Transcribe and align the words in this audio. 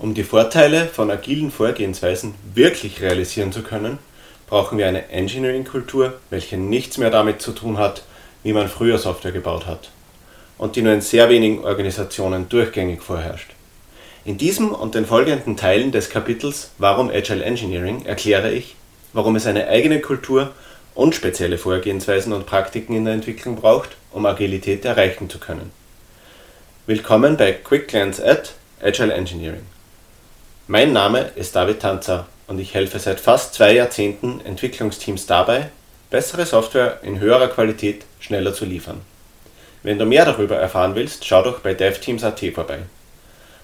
Um 0.00 0.14
die 0.14 0.24
Vorteile 0.24 0.86
von 0.86 1.10
agilen 1.10 1.50
Vorgehensweisen 1.50 2.34
wirklich 2.54 3.02
realisieren 3.02 3.52
zu 3.52 3.62
können, 3.62 3.98
brauchen 4.46 4.78
wir 4.78 4.88
eine 4.88 5.10
Engineering-Kultur, 5.10 6.14
welche 6.30 6.56
nichts 6.56 6.96
mehr 6.96 7.10
damit 7.10 7.42
zu 7.42 7.52
tun 7.52 7.76
hat, 7.76 8.02
wie 8.42 8.54
man 8.54 8.68
früher 8.68 8.96
Software 8.96 9.30
gebaut 9.30 9.66
hat 9.66 9.90
und 10.56 10.76
die 10.76 10.80
nur 10.80 10.94
in 10.94 11.02
sehr 11.02 11.28
wenigen 11.28 11.64
Organisationen 11.64 12.48
durchgängig 12.48 13.02
vorherrscht. 13.02 13.50
In 14.24 14.38
diesem 14.38 14.72
und 14.72 14.94
den 14.94 15.04
folgenden 15.04 15.58
Teilen 15.58 15.92
des 15.92 16.08
Kapitels 16.08 16.70
Warum 16.78 17.10
Agile 17.10 17.44
Engineering 17.44 18.06
erkläre 18.06 18.50
ich, 18.50 18.76
warum 19.12 19.36
es 19.36 19.44
eine 19.44 19.68
eigene 19.68 20.00
Kultur 20.00 20.52
und 20.94 21.14
spezielle 21.14 21.58
Vorgehensweisen 21.58 22.32
und 22.32 22.46
Praktiken 22.46 22.96
in 22.96 23.04
der 23.04 23.12
Entwicklung 23.12 23.56
braucht, 23.56 23.90
um 24.12 24.24
Agilität 24.24 24.86
erreichen 24.86 25.28
zu 25.28 25.38
können. 25.38 25.70
Willkommen 26.86 27.36
bei 27.36 27.52
Quick 27.52 27.88
Glance 27.88 28.26
at 28.26 28.54
Agile 28.82 29.12
Engineering. 29.12 29.66
Mein 30.72 30.92
Name 30.92 31.32
ist 31.34 31.56
David 31.56 31.80
Tanzer 31.80 32.28
und 32.46 32.60
ich 32.60 32.74
helfe 32.74 33.00
seit 33.00 33.18
fast 33.18 33.54
zwei 33.54 33.72
Jahrzehnten 33.72 34.40
Entwicklungsteams 34.44 35.26
dabei, 35.26 35.68
bessere 36.10 36.46
Software 36.46 37.00
in 37.02 37.18
höherer 37.18 37.48
Qualität 37.48 38.04
schneller 38.20 38.54
zu 38.54 38.66
liefern. 38.66 39.00
Wenn 39.82 39.98
du 39.98 40.06
mehr 40.06 40.24
darüber 40.24 40.54
erfahren 40.54 40.94
willst, 40.94 41.24
schau 41.24 41.42
doch 41.42 41.58
bei 41.58 41.74
devteams.at 41.74 42.38
vorbei. 42.54 42.78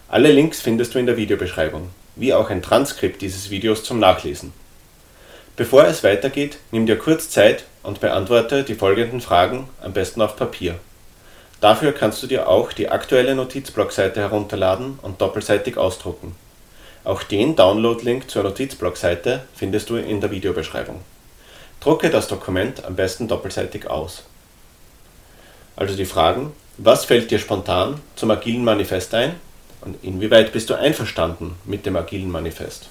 Alle 0.09 0.33
Links 0.33 0.61
findest 0.61 0.97
du 0.97 0.99
in 0.99 1.07
der 1.07 1.17
Videobeschreibung, 1.17 1.91
wie 2.17 2.35
auch 2.35 2.51
ein 2.51 2.61
Transkript 2.61 3.23
dieses 3.23 3.51
Videos 3.51 3.85
zum 3.85 4.01
Nachlesen. 4.01 4.53
Bevor 5.55 5.85
es 5.85 6.03
weitergeht, 6.03 6.59
nimm 6.73 6.87
dir 6.87 6.99
kurz 6.99 7.31
Zeit 7.31 7.67
und 7.85 8.01
beantworte 8.01 8.65
die 8.65 8.75
folgenden 8.75 9.21
Fragen 9.21 9.69
am 9.81 9.93
besten 9.93 10.23
auf 10.23 10.35
Papier. 10.35 10.75
Dafür 11.61 11.93
kannst 11.93 12.21
du 12.25 12.27
dir 12.27 12.49
auch 12.49 12.73
die 12.73 12.89
aktuelle 12.89 13.37
Notizblockseite 13.37 14.19
herunterladen 14.19 14.99
und 15.03 15.21
doppelseitig 15.21 15.77
ausdrucken. 15.77 16.35
Auch 17.07 17.23
den 17.23 17.55
Download-Link 17.55 18.29
zur 18.29 18.43
Notizblockseite 18.43 19.45
findest 19.55 19.91
du 19.91 19.95
in 19.95 20.21
der 20.21 20.33
Videobeschreibung. 20.33 21.03
Drucke 21.79 22.11
das 22.11 22.27
Dokument 22.27 22.85
am 22.85 22.97
besten 22.97 23.29
doppelseitig 23.29 23.87
aus. 23.87 24.25
Also 25.77 25.95
die 25.95 26.05
Fragen, 26.05 26.53
was 26.79 27.05
fällt 27.05 27.31
dir 27.31 27.39
spontan 27.39 28.01
zum 28.17 28.33
agilen 28.33 28.65
Manifest 28.65 29.15
ein 29.15 29.37
und 29.83 30.03
inwieweit 30.03 30.53
bist 30.53 30.69
du 30.69 30.75
einverstanden 30.75 31.55
mit 31.65 31.87
dem 31.87 31.95
agilen 31.95 32.29
Manifest? 32.29 32.89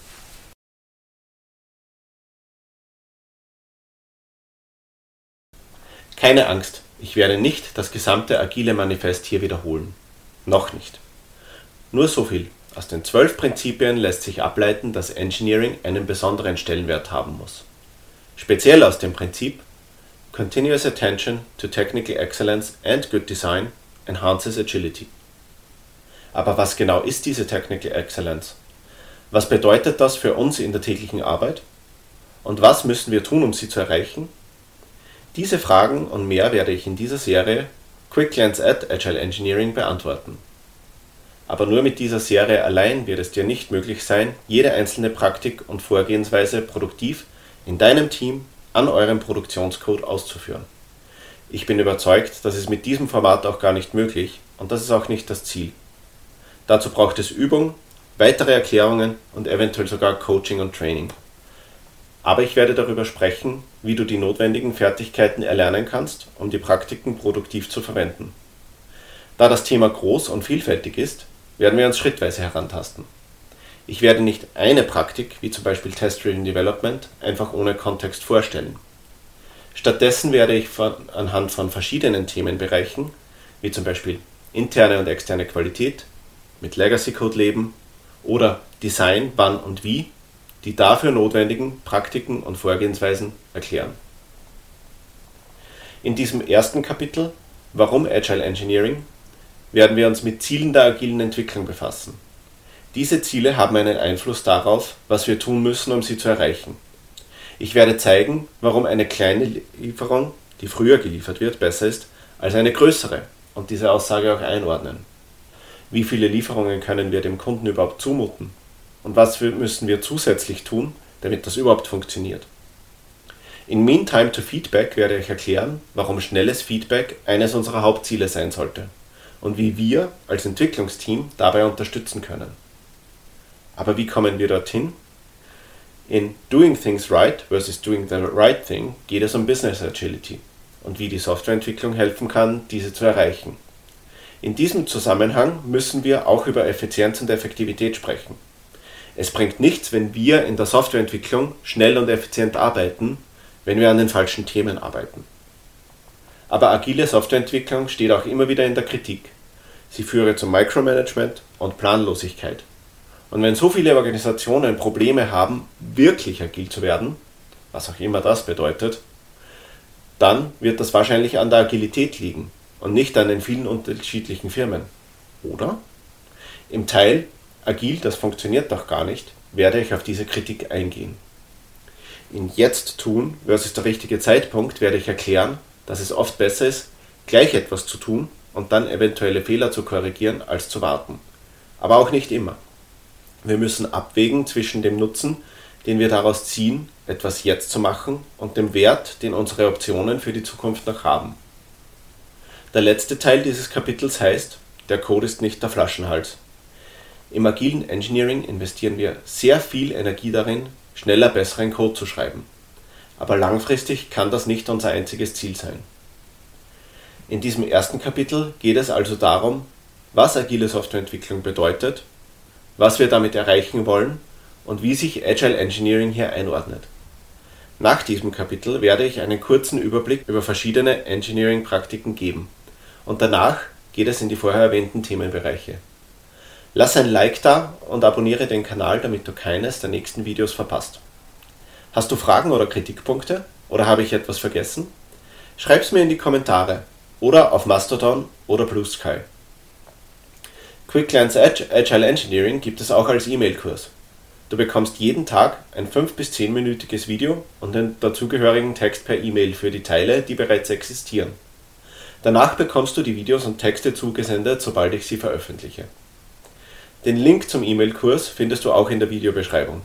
Keine 6.16 6.48
Angst, 6.48 6.84
ich 7.00 7.18
werde 7.18 7.38
nicht 7.38 7.78
das 7.78 7.92
gesamte 7.92 8.40
agile 8.40 8.74
Manifest 8.74 9.26
hier 9.26 9.42
wiederholen. 9.42 9.94
Noch 10.46 10.72
nicht. 10.72 11.00
Nur 11.92 12.08
so 12.08 12.24
viel. 12.24 12.50
Aus 12.76 12.90
den 12.90 13.06
zwölf 13.06 13.38
Prinzipien 13.38 13.96
lässt 13.96 14.24
sich 14.24 14.44
ableiten, 14.44 14.92
dass 14.92 15.10
Engineering 15.10 15.80
einen 15.84 16.06
besonderen 16.06 16.58
Stellenwert 16.58 17.10
haben 17.10 17.38
muss. 17.38 17.64
Speziell 18.36 18.84
aus 18.84 19.00
dem 19.00 19.14
Prinzip 19.14 19.62
Continuous 20.34 20.86
Attention 20.86 21.40
to 21.58 21.70
Technical 21.70 22.18
Excellence 22.18 22.78
and 22.84 23.10
Good 23.10 23.30
Design 23.30 23.72
enhances 24.06 24.58
Agility. 24.58 25.08
Aber 26.34 26.58
was 26.58 26.76
genau 26.76 27.02
ist 27.02 27.26
diese 27.26 27.48
Technical 27.48 27.94
Excellence? 27.94 28.56
Was 29.32 29.48
bedeutet 29.48 30.02
das 30.02 30.18
für 30.18 30.34
uns 30.34 30.60
in 30.60 30.74
der 30.74 30.82
täglichen 30.82 31.22
Arbeit? 31.22 31.62
Und 32.44 32.60
was 32.60 32.84
müssen 32.84 33.14
wir 33.14 33.24
tun, 33.24 33.44
um 33.44 33.54
sie 33.54 33.70
zu 33.70 33.80
erreichen? 33.80 34.28
Diese 35.38 35.60
Fragen 35.60 36.08
und 36.08 36.28
mehr 36.28 36.52
werde 36.52 36.74
ich 36.74 36.86
in 36.86 36.98
dieser 36.98 37.18
Serie 37.18 37.68
Quick 38.10 38.32
Glance 38.32 38.64
at 38.64 38.92
Agile 38.92 39.20
Engineering 39.20 39.74
beantworten. 39.74 40.38
Aber 41.48 41.66
nur 41.68 41.84
mit 41.84 42.00
dieser 42.00 42.20
Serie 42.20 42.64
allein 42.64 43.06
wird 43.06 43.20
es 43.20 43.32
dir 43.32 43.44
nicht 43.44 43.70
möglich 43.72 44.04
sein, 44.04 44.34
jede 44.48 44.74
einzelne 44.74 45.10
Praktik 45.10 45.64
und 45.68 45.82
Vorgehensweise 45.82 46.62
produktiv 46.62 47.26
in 47.66 47.78
deinem 47.78 48.10
Team 48.10 48.46
an 48.74 48.88
eurem 48.88 49.20
Produktionscode 49.20 50.04
auszuführen. 50.04 50.66
Ich 51.50 51.66
bin 51.66 51.80
überzeugt, 51.80 52.40
das 52.44 52.56
ist 52.56 52.70
mit 52.70 52.86
diesem 52.86 53.08
Format 53.08 53.46
auch 53.46 53.60
gar 53.60 53.74
nicht 53.74 53.94
möglich 53.94 54.40
und 54.58 54.72
das 54.72 54.82
ist 54.82 54.92
auch 54.92 55.08
nicht 55.08 55.30
das 55.30 55.44
Ziel. 55.44 55.72
Dazu 56.68 56.90
braucht 56.90 57.20
es 57.20 57.30
Übung, 57.30 57.76
weitere 58.18 58.54
Erklärungen 58.54 59.16
und 59.34 59.48
eventuell 59.48 59.88
sogar 59.88 60.18
Coaching 60.18 60.60
und 60.60 60.76
Training. 60.76 61.10
Aber 62.24 62.42
ich 62.42 62.56
werde 62.56 62.74
darüber 62.74 63.06
sprechen, 63.06 63.64
wie 63.84 63.94
du 63.94 64.04
die 64.04 64.18
notwendigen 64.18 64.74
Fertigkeiten 64.74 65.44
erlernen 65.44 65.86
kannst, 65.86 66.26
um 66.40 66.50
die 66.50 66.58
Praktiken 66.58 67.20
produktiv 67.20 67.70
zu 67.70 67.82
verwenden. 67.82 68.34
Da 69.38 69.48
das 69.48 69.64
Thema 69.64 69.90
groß 69.90 70.30
und 70.30 70.44
vielfältig 70.44 70.98
ist, 70.98 71.28
werden 71.58 71.78
wir 71.78 71.86
uns 71.86 71.98
schrittweise 71.98 72.42
herantasten. 72.42 73.06
Ich 73.88 74.02
werde 74.02 74.22
nicht 74.22 74.48
eine 74.56 74.84
Praktik, 74.84 75.38
wie 75.42 75.52
zum 75.52 75.64
Beispiel 75.64 75.92
Test-Driven 75.92 76.44
Development, 76.44 77.08
einfach 77.22 77.54
ohne 77.54 77.76
Kontext 77.76 78.24
vorstellen. 78.24 78.78
Stattdessen 79.76 80.32
werde 80.32 80.56
ich 80.56 80.70
von, 80.70 80.94
anhand 81.14 81.52
von 81.52 81.70
verschiedenen 81.70 82.26
Themenbereichen, 82.26 83.12
wie 83.62 83.72
zum 83.72 83.84
Beispiel 83.84 84.20
interne 84.54 85.00
und 85.00 85.08
externe 85.08 85.46
Qualität, 85.46 86.06
mit 86.62 86.78
Legacy 86.78 87.12
Code 87.12 87.38
leben 87.38 87.74
oder 88.24 88.62
Design, 88.82 89.34
wann 89.36 89.60
und 89.60 89.84
wie, 89.84 90.10
die 90.64 90.76
dafür 90.76 91.12
notwendigen 91.12 91.82
Praktiken 91.82 92.42
und 92.42 92.58
Vorgehensweisen 92.58 93.34
erklären. 93.54 93.94
In 96.02 96.16
diesem 96.16 96.46
ersten 96.46 96.82
Kapitel 96.82 97.32
Warum 97.74 98.06
Agile 98.06 98.44
Engineering 98.44 99.04
werden 99.76 99.98
wir 99.98 100.08
uns 100.08 100.24
mit 100.24 100.42
Zielen 100.42 100.72
der 100.72 100.84
agilen 100.84 101.20
Entwicklung 101.20 101.66
befassen. 101.66 102.14
Diese 102.96 103.22
Ziele 103.22 103.58
haben 103.58 103.76
einen 103.76 103.98
Einfluss 103.98 104.42
darauf, 104.42 104.96
was 105.10 105.28
wir 105.28 105.38
tun 105.38 105.62
müssen, 105.62 105.92
um 105.92 106.02
sie 106.02 106.18
zu 106.18 106.30
erreichen. 106.30 106.78
Ich 107.60 107.76
werde 107.76 107.98
zeigen, 107.98 108.48
warum 108.62 108.86
eine 108.86 109.06
kleine 109.06 109.52
Lieferung, 109.78 110.34
die 110.62 110.68
früher 110.68 110.98
geliefert 110.98 111.42
wird, 111.42 111.60
besser 111.60 111.88
ist 111.88 112.08
als 112.40 112.56
eine 112.56 112.72
größere 112.72 113.24
und 113.54 113.70
diese 113.70 113.92
Aussage 113.92 114.34
auch 114.34 114.40
einordnen. 114.40 115.00
Wie 115.92 116.06
viele 116.06 116.30
Lieferungen 116.30 116.80
können 116.80 117.12
wir 117.12 117.20
dem 117.20 117.38
Kunden 117.38 117.68
überhaupt 117.68 118.02
zumuten? 118.02 118.52
Und 119.04 119.18
was 119.18 119.42
müssen 119.42 119.90
wir 119.90 120.02
zusätzlich 120.02 120.64
tun, 120.64 120.96
damit 121.20 121.46
das 121.46 121.58
überhaupt 121.58 121.88
funktioniert? 121.88 122.48
In 123.68 123.84
Meantime 123.84 124.32
to 124.32 124.42
Feedback 124.42 124.96
werde 124.96 125.18
ich 125.18 125.28
erklären, 125.30 125.82
warum 125.96 126.22
schnelles 126.22 126.62
Feedback 126.62 127.18
eines 127.26 127.54
unserer 127.56 127.82
Hauptziele 127.82 128.30
sein 128.30 128.52
sollte 128.52 128.88
und 129.46 129.60
wie 129.60 129.78
wir 129.78 130.12
als 130.28 130.48
Entwicklungsteam 130.48 131.30
dabei 131.38 131.66
unterstützen 131.66 132.20
können. 132.20 132.50
Aber 133.76 133.96
wie 133.96 134.08
kommen 134.08 134.40
wir 134.40 134.48
dorthin? 134.48 134.94
In 136.10 136.34
Doing 136.50 136.76
Things 136.76 137.12
Right 137.12 137.44
versus 137.48 137.80
Doing 137.80 138.08
the 138.10 138.16
Right 138.16 138.66
Thing 138.66 138.96
geht 139.06 139.22
es 139.22 139.36
um 139.36 139.46
Business 139.46 139.84
Agility 139.84 140.40
und 140.82 140.98
wie 140.98 141.10
die 141.10 141.20
Softwareentwicklung 141.20 141.94
helfen 141.94 142.28
kann, 142.28 142.62
diese 142.72 142.92
zu 142.92 143.06
erreichen. 143.06 143.58
In 144.42 144.56
diesem 144.56 144.88
Zusammenhang 144.88 145.60
müssen 145.68 146.04
wir 146.04 146.28
auch 146.28 146.48
über 146.48 146.66
Effizienz 146.66 147.22
und 147.22 147.30
Effektivität 147.30 147.96
sprechen. 147.96 148.34
Es 149.16 149.30
bringt 149.30 149.60
nichts, 149.60 149.92
wenn 149.92 150.16
wir 150.16 150.44
in 150.48 150.58
der 150.58 150.66
Softwareentwicklung 150.66 151.54
schnell 151.62 152.00
und 152.00 152.10
effizient 152.10 152.58
arbeiten, 152.58 153.20
wenn 153.64 153.80
wir 153.80 153.92
an 153.92 154.00
den 154.00 154.10
falschen 154.10 154.48
Themen 154.48 154.80
arbeiten. 154.80 155.24
Aber 156.50 156.72
agile 156.72 157.06
Softwareentwicklung 157.06 157.90
steht 157.90 158.12
auch 158.12 158.26
immer 158.26 158.48
wieder 158.48 158.66
in 158.66 158.74
der 158.74 158.86
Kritik. 158.86 159.35
Sie 159.96 160.04
führe 160.04 160.36
zu 160.36 160.46
Micromanagement 160.46 161.42
und 161.58 161.78
Planlosigkeit. 161.78 162.64
Und 163.32 163.42
wenn 163.44 163.56
so 163.56 163.70
viele 163.70 163.96
Organisationen 163.96 164.76
Probleme 164.76 165.32
haben, 165.32 165.70
wirklich 165.80 166.44
agil 166.44 166.68
zu 166.68 166.82
werden, 166.82 167.16
was 167.72 167.90
auch 167.90 167.98
immer 168.02 168.20
das 168.20 168.46
bedeutet, 168.46 169.00
dann 170.20 170.52
wird 170.60 170.82
das 170.82 170.94
wahrscheinlich 170.94 171.40
an 171.40 171.50
der 171.50 171.60
Agilität 171.60 172.20
liegen 172.20 172.52
und 172.82 172.94
nicht 172.94 173.18
an 173.18 173.30
den 173.30 173.40
vielen 173.40 173.68
unterschiedlichen 173.68 174.50
Firmen. 174.50 174.82
Oder? 175.44 175.78
Im 176.70 176.88
Teil 176.88 177.28
Agil, 177.64 178.00
das 178.02 178.16
funktioniert 178.16 178.74
doch 178.74 178.88
gar 178.88 179.06
nicht, 179.06 179.32
werde 179.54 179.80
ich 179.80 179.94
auf 179.94 180.04
diese 180.04 180.26
Kritik 180.26 180.72
eingehen. 180.72 181.16
In 182.34 182.52
Jetzt 182.54 182.98
tun 182.98 183.38
versus 183.46 183.72
der 183.72 183.86
richtige 183.86 184.20
Zeitpunkt 184.20 184.82
werde 184.82 184.98
ich 184.98 185.08
erklären, 185.08 185.58
dass 185.86 186.02
es 186.02 186.12
oft 186.12 186.38
besser 186.38 186.68
ist, 186.68 186.90
gleich 187.28 187.54
etwas 187.54 187.86
zu 187.86 187.96
tun 187.96 188.28
und 188.56 188.72
dann 188.72 188.90
eventuelle 188.90 189.42
Fehler 189.42 189.72
zu 189.72 189.84
korrigieren, 189.84 190.42
als 190.42 190.70
zu 190.70 190.82
warten. 190.82 191.20
Aber 191.80 191.98
auch 191.98 192.12
nicht 192.12 192.32
immer. 192.32 192.56
Wir 193.44 193.58
müssen 193.58 193.94
abwägen 193.94 194.48
zwischen 194.48 194.82
dem 194.82 194.98
Nutzen, 194.98 195.38
den 195.86 196.00
wir 196.00 196.10
daraus 196.10 196.46
ziehen, 196.46 196.90
etwas 197.06 197.44
jetzt 197.44 197.70
zu 197.70 197.80
machen, 197.80 198.24
und 198.38 198.58
dem 198.58 198.74
Wert, 198.74 199.22
den 199.22 199.34
unsere 199.34 199.68
Optionen 199.68 200.20
für 200.20 200.34
die 200.34 200.42
Zukunft 200.42 200.88
noch 200.88 201.04
haben. 201.04 201.36
Der 202.74 202.82
letzte 202.82 203.20
Teil 203.20 203.44
dieses 203.44 203.70
Kapitels 203.70 204.20
heißt, 204.20 204.58
der 204.90 204.98
Code 205.00 205.26
ist 205.26 205.42
nicht 205.42 205.62
der 205.62 205.70
Flaschenhals. 205.70 206.38
Im 207.32 207.46
agilen 207.46 207.88
Engineering 207.90 208.44
investieren 208.46 208.98
wir 208.98 209.18
sehr 209.26 209.60
viel 209.60 209.92
Energie 209.92 210.32
darin, 210.32 210.68
schneller 210.94 211.30
besseren 211.30 211.74
Code 211.74 211.94
zu 211.94 212.06
schreiben. 212.06 212.46
Aber 213.20 213.36
langfristig 213.36 214.10
kann 214.10 214.32
das 214.32 214.48
nicht 214.48 214.70
unser 214.70 214.92
einziges 214.92 215.34
Ziel 215.34 215.56
sein. 215.56 215.80
In 217.28 217.42
diesem 217.42 217.68
ersten 217.68 218.00
Kapitel 218.00 218.54
geht 218.60 218.78
es 218.78 218.92
also 218.92 219.16
darum, 219.16 219.66
was 220.14 220.38
agile 220.38 220.68
Softwareentwicklung 220.68 221.42
bedeutet, 221.42 222.04
was 222.78 223.00
wir 223.00 223.10
damit 223.10 223.34
erreichen 223.34 223.88
wollen 223.88 224.20
und 224.64 224.84
wie 224.84 224.94
sich 224.94 225.26
Agile 225.26 225.58
Engineering 225.58 226.12
hier 226.12 226.34
einordnet. 226.34 226.84
Nach 227.80 228.04
diesem 228.04 228.32
Kapitel 228.32 228.82
werde 228.82 229.06
ich 229.06 229.22
einen 229.22 229.42
kurzen 229.42 229.82
Überblick 229.82 230.24
über 230.28 230.44
verschiedene 230.44 231.06
Engineering-Praktiken 231.06 232.16
geben 232.16 232.48
und 233.06 233.22
danach 233.24 233.60
geht 233.94 234.08
es 234.08 234.22
in 234.22 234.30
die 234.30 234.36
vorher 234.36 234.62
erwähnten 234.62 235.02
Themenbereiche. 235.02 235.80
Lass 236.76 236.96
ein 236.96 237.10
Like 237.10 237.42
da 237.42 237.74
und 237.90 238.04
abonniere 238.04 238.46
den 238.46 238.64
Kanal, 238.64 239.00
damit 239.00 239.28
du 239.28 239.32
keines 239.32 239.80
der 239.80 239.90
nächsten 239.90 240.26
Videos 240.26 240.54
verpasst. 240.54 241.00
Hast 241.92 242.12
du 242.12 242.18
Fragen 242.18 242.52
oder 242.52 242.68
Kritikpunkte? 242.68 243.46
Oder 243.70 243.88
habe 243.88 244.04
ich 244.04 244.14
etwas 244.14 244.38
vergessen? 244.38 244.88
Schreib's 245.58 245.92
mir 245.92 246.02
in 246.02 246.10
die 246.10 246.18
Kommentare 246.18 246.84
oder 247.20 247.52
auf 247.52 247.66
Mastodon 247.66 248.30
oder 248.48 248.66
Blue 248.66 248.86
Sky. 248.86 249.18
Quick 250.88 251.10
Glance 251.10 251.40
Edge 251.40 251.66
Agile 251.72 252.06
Engineering 252.06 252.62
gibt 252.62 252.80
es 252.82 252.92
auch 252.92 253.08
als 253.08 253.28
E-Mail-Kurs. 253.28 253.90
Du 254.50 254.58
bekommst 254.58 254.98
jeden 254.98 255.26
Tag 255.26 255.58
ein 255.74 255.90
5- 255.90 256.14
bis 256.14 256.32
10-minütiges 256.34 257.08
Video 257.08 257.44
und 257.60 257.74
den 257.74 258.00
dazugehörigen 258.00 258.76
Text 258.76 259.06
per 259.06 259.18
E-Mail 259.18 259.54
für 259.54 259.72
die 259.72 259.82
Teile, 259.82 260.22
die 260.22 260.36
bereits 260.36 260.70
existieren. 260.70 261.34
Danach 262.22 262.56
bekommst 262.56 262.96
du 262.98 263.02
die 263.02 263.16
Videos 263.16 263.46
und 263.46 263.58
Texte 263.58 263.94
zugesendet, 263.94 264.62
sobald 264.62 264.94
ich 264.94 265.06
sie 265.06 265.18
veröffentliche. 265.18 265.86
Den 267.06 267.18
Link 267.18 267.50
zum 267.50 267.64
E-Mail-Kurs 267.64 268.28
findest 268.28 268.66
du 268.66 268.72
auch 268.72 268.90
in 268.90 269.00
der 269.00 269.10
Videobeschreibung. 269.10 269.82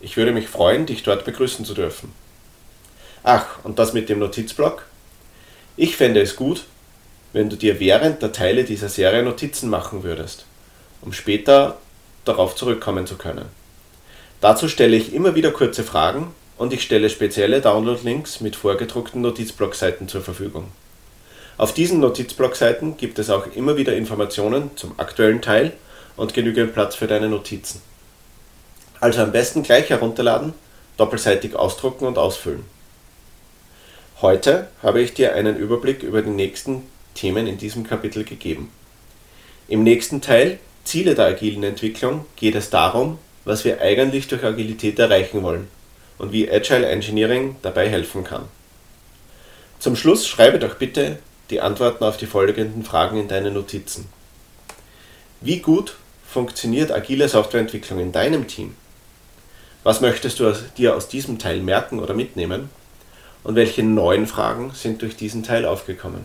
Ich 0.00 0.16
würde 0.16 0.32
mich 0.32 0.48
freuen, 0.48 0.86
dich 0.86 1.02
dort 1.02 1.24
begrüßen 1.24 1.64
zu 1.64 1.74
dürfen. 1.74 2.12
Ach, 3.22 3.64
und 3.64 3.78
das 3.78 3.92
mit 3.92 4.08
dem 4.08 4.18
Notizblock? 4.18 4.84
Ich 5.76 5.96
fände 5.96 6.20
es 6.20 6.36
gut, 6.36 6.64
wenn 7.32 7.48
du 7.48 7.56
dir 7.56 7.80
während 7.80 8.22
der 8.22 8.32
Teile 8.32 8.64
dieser 8.64 8.88
Serie 8.88 9.22
Notizen 9.22 9.70
machen 9.70 10.02
würdest, 10.02 10.44
um 11.00 11.12
später 11.12 11.78
darauf 12.24 12.54
zurückkommen 12.54 13.06
zu 13.06 13.16
können. 13.16 13.46
Dazu 14.40 14.68
stelle 14.68 14.96
ich 14.96 15.14
immer 15.14 15.34
wieder 15.34 15.50
kurze 15.50 15.82
Fragen 15.82 16.34
und 16.58 16.72
ich 16.72 16.82
stelle 16.82 17.10
spezielle 17.10 17.60
Download-Links 17.60 18.40
mit 18.40 18.56
vorgedruckten 18.56 19.20
Notizblockseiten 19.22 20.08
zur 20.08 20.22
Verfügung. 20.22 20.68
Auf 21.58 21.74
diesen 21.74 22.00
Notizblockseiten 22.00 22.96
gibt 22.96 23.18
es 23.18 23.30
auch 23.30 23.46
immer 23.54 23.76
wieder 23.76 23.94
Informationen 23.94 24.70
zum 24.76 24.98
aktuellen 24.98 25.42
Teil 25.42 25.72
und 26.16 26.34
genügend 26.34 26.72
Platz 26.72 26.94
für 26.94 27.06
deine 27.06 27.28
Notizen. 27.28 27.80
Also 29.00 29.22
am 29.22 29.32
besten 29.32 29.62
gleich 29.62 29.90
herunterladen, 29.90 30.54
doppelseitig 30.96 31.56
ausdrucken 31.56 32.06
und 32.06 32.18
ausfüllen. 32.18 32.64
Heute 34.20 34.68
habe 34.82 35.00
ich 35.00 35.14
dir 35.14 35.34
einen 35.34 35.56
Überblick 35.56 36.02
über 36.02 36.22
die 36.22 36.30
nächsten 36.30 36.84
Themen 37.14 37.46
in 37.46 37.58
diesem 37.58 37.84
Kapitel 37.84 38.24
gegeben. 38.24 38.70
Im 39.68 39.82
nächsten 39.82 40.20
Teil 40.20 40.58
Ziele 40.84 41.14
der 41.14 41.26
agilen 41.26 41.62
Entwicklung 41.62 42.24
geht 42.36 42.54
es 42.54 42.70
darum, 42.70 43.18
was 43.44 43.64
wir 43.64 43.80
eigentlich 43.80 44.28
durch 44.28 44.44
Agilität 44.44 44.98
erreichen 44.98 45.42
wollen 45.42 45.68
und 46.18 46.32
wie 46.32 46.50
Agile 46.50 46.86
Engineering 46.86 47.56
dabei 47.62 47.88
helfen 47.88 48.24
kann. 48.24 48.44
Zum 49.78 49.96
Schluss 49.96 50.26
schreibe 50.26 50.58
doch 50.58 50.76
bitte 50.76 51.18
die 51.50 51.60
Antworten 51.60 52.04
auf 52.04 52.16
die 52.16 52.26
folgenden 52.26 52.84
Fragen 52.84 53.18
in 53.18 53.28
deine 53.28 53.50
Notizen. 53.50 54.06
Wie 55.40 55.58
gut 55.58 55.96
funktioniert 56.26 56.92
agile 56.92 57.28
Softwareentwicklung 57.28 57.98
in 57.98 58.12
deinem 58.12 58.46
Team? 58.46 58.76
Was 59.82 60.00
möchtest 60.00 60.38
du 60.38 60.54
dir 60.78 60.94
aus 60.94 61.08
diesem 61.08 61.38
Teil 61.38 61.60
merken 61.60 61.98
oder 61.98 62.14
mitnehmen? 62.14 62.70
Und 63.42 63.56
welche 63.56 63.82
neuen 63.82 64.28
Fragen 64.28 64.70
sind 64.72 65.02
durch 65.02 65.16
diesen 65.16 65.42
Teil 65.42 65.66
aufgekommen? 65.66 66.24